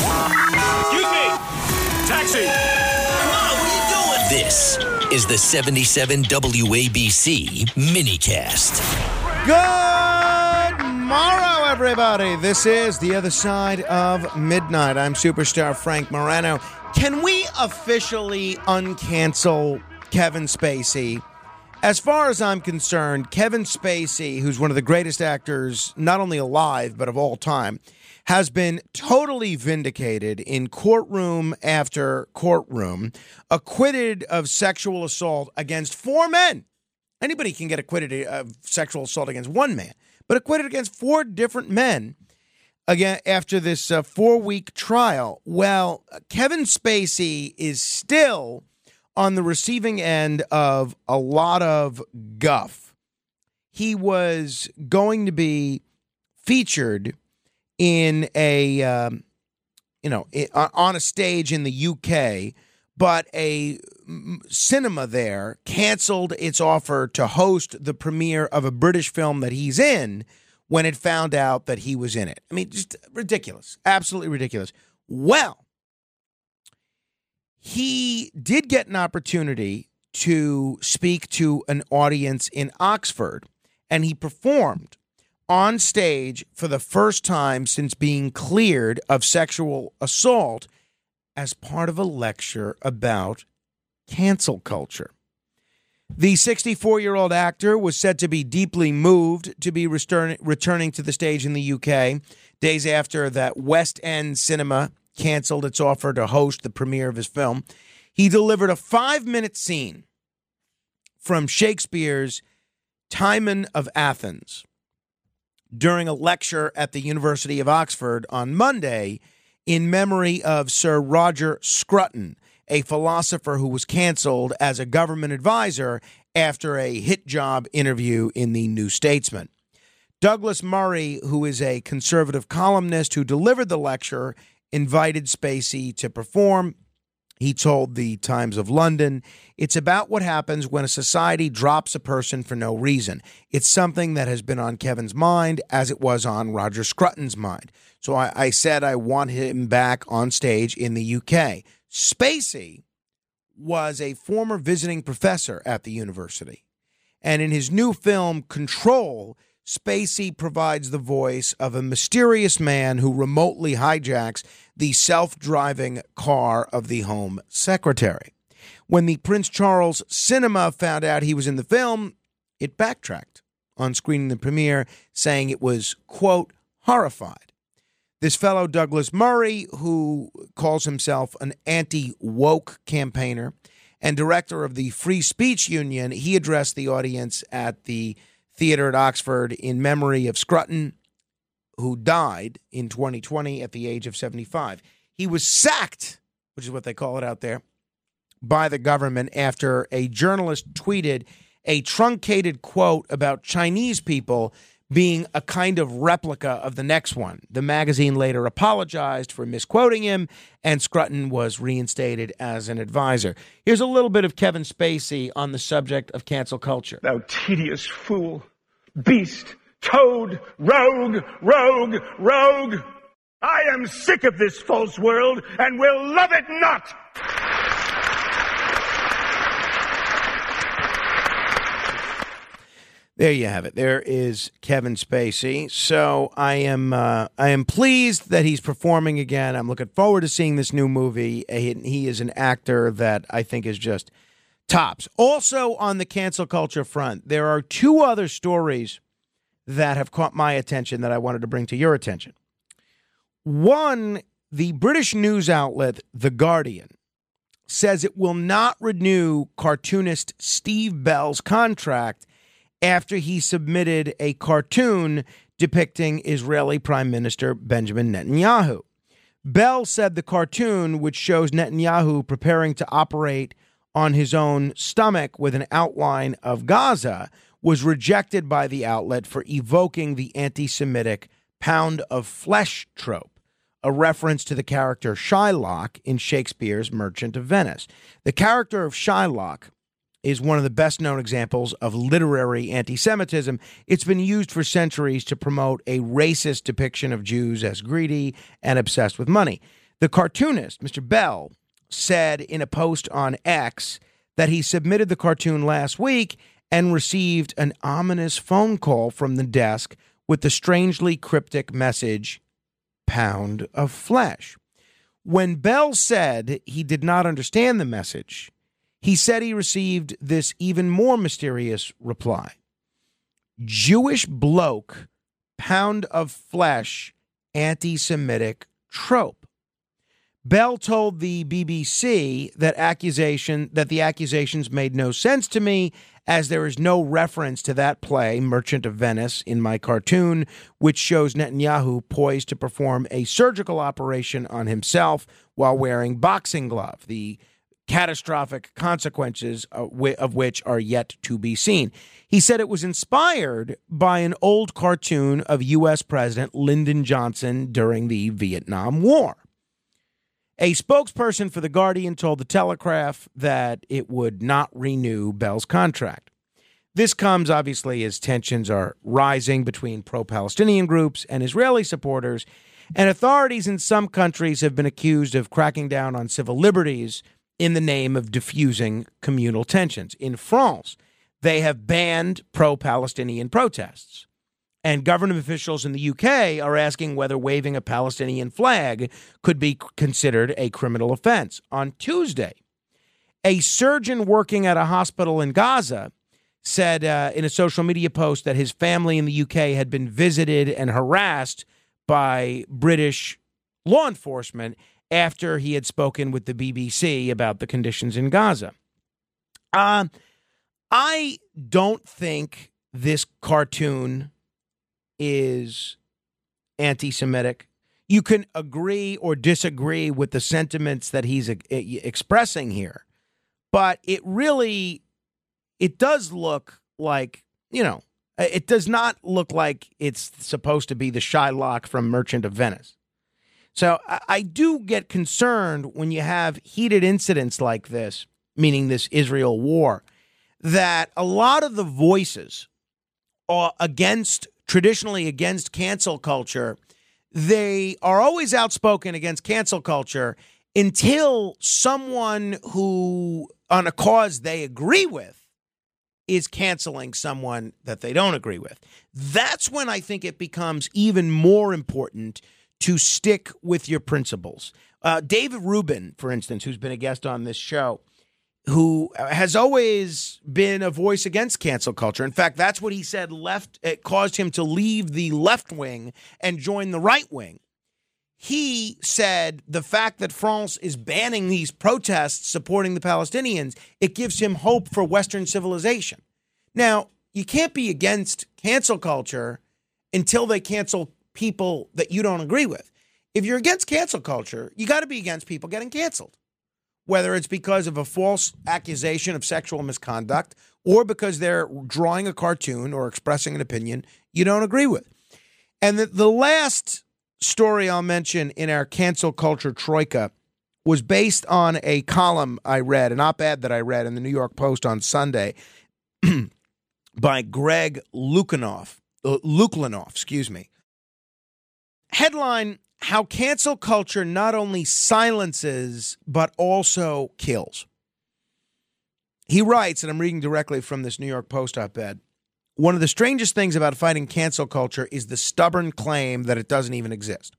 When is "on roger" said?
146.24-146.84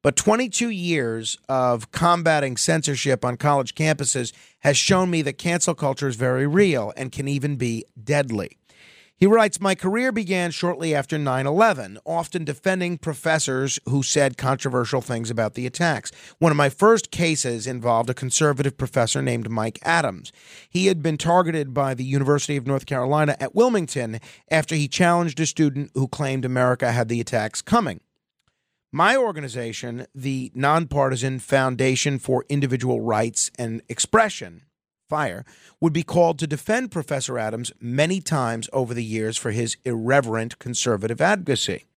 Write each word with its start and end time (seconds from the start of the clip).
But 0.00 0.16
22 0.16 0.68
years 0.68 1.36
of 1.48 1.92
combating 1.92 2.56
censorship 2.56 3.24
on 3.24 3.36
college 3.36 3.74
campuses 3.74 4.32
has 4.60 4.76
shown 4.76 5.10
me 5.10 5.22
that 5.22 5.34
cancel 5.38 5.74
culture 5.74 6.08
is 6.08 6.16
very 6.16 6.46
real 6.46 6.92
and 6.96 7.12
can 7.12 7.28
even 7.28 7.56
be 7.56 7.84
deadly. 8.02 8.58
He 9.22 9.28
writes 9.28 9.60
My 9.60 9.76
career 9.76 10.10
began 10.10 10.50
shortly 10.50 10.96
after 10.96 11.16
9 11.16 11.46
11, 11.46 12.00
often 12.04 12.42
defending 12.42 12.98
professors 12.98 13.78
who 13.88 14.02
said 14.02 14.36
controversial 14.36 15.00
things 15.00 15.30
about 15.30 15.54
the 15.54 15.64
attacks. 15.64 16.10
One 16.40 16.50
of 16.50 16.56
my 16.56 16.68
first 16.68 17.12
cases 17.12 17.68
involved 17.68 18.10
a 18.10 18.14
conservative 18.14 18.76
professor 18.76 19.22
named 19.22 19.48
Mike 19.48 19.78
Adams. 19.84 20.32
He 20.68 20.86
had 20.86 21.04
been 21.04 21.18
targeted 21.18 21.72
by 21.72 21.94
the 21.94 22.02
University 22.02 22.56
of 22.56 22.66
North 22.66 22.84
Carolina 22.84 23.36
at 23.38 23.54
Wilmington 23.54 24.18
after 24.50 24.74
he 24.74 24.88
challenged 24.88 25.38
a 25.38 25.46
student 25.46 25.92
who 25.94 26.08
claimed 26.08 26.44
America 26.44 26.90
had 26.90 27.06
the 27.06 27.20
attacks 27.20 27.62
coming. 27.62 28.00
My 28.90 29.16
organization, 29.16 30.08
the 30.12 30.50
Nonpartisan 30.52 31.38
Foundation 31.38 32.18
for 32.18 32.44
Individual 32.48 33.00
Rights 33.00 33.52
and 33.56 33.82
Expression, 33.88 34.62
FIRE, 35.12 35.44
would 35.78 35.92
be 35.92 36.02
called 36.02 36.38
to 36.38 36.46
defend 36.46 36.90
Professor 36.90 37.38
Adams 37.38 37.70
many 37.78 38.18
times 38.18 38.70
over 38.72 38.94
the 38.94 39.04
years 39.04 39.36
for 39.36 39.50
his 39.50 39.76
irreverent 39.84 40.58
conservative 40.58 41.20
advocacy. 41.20 41.84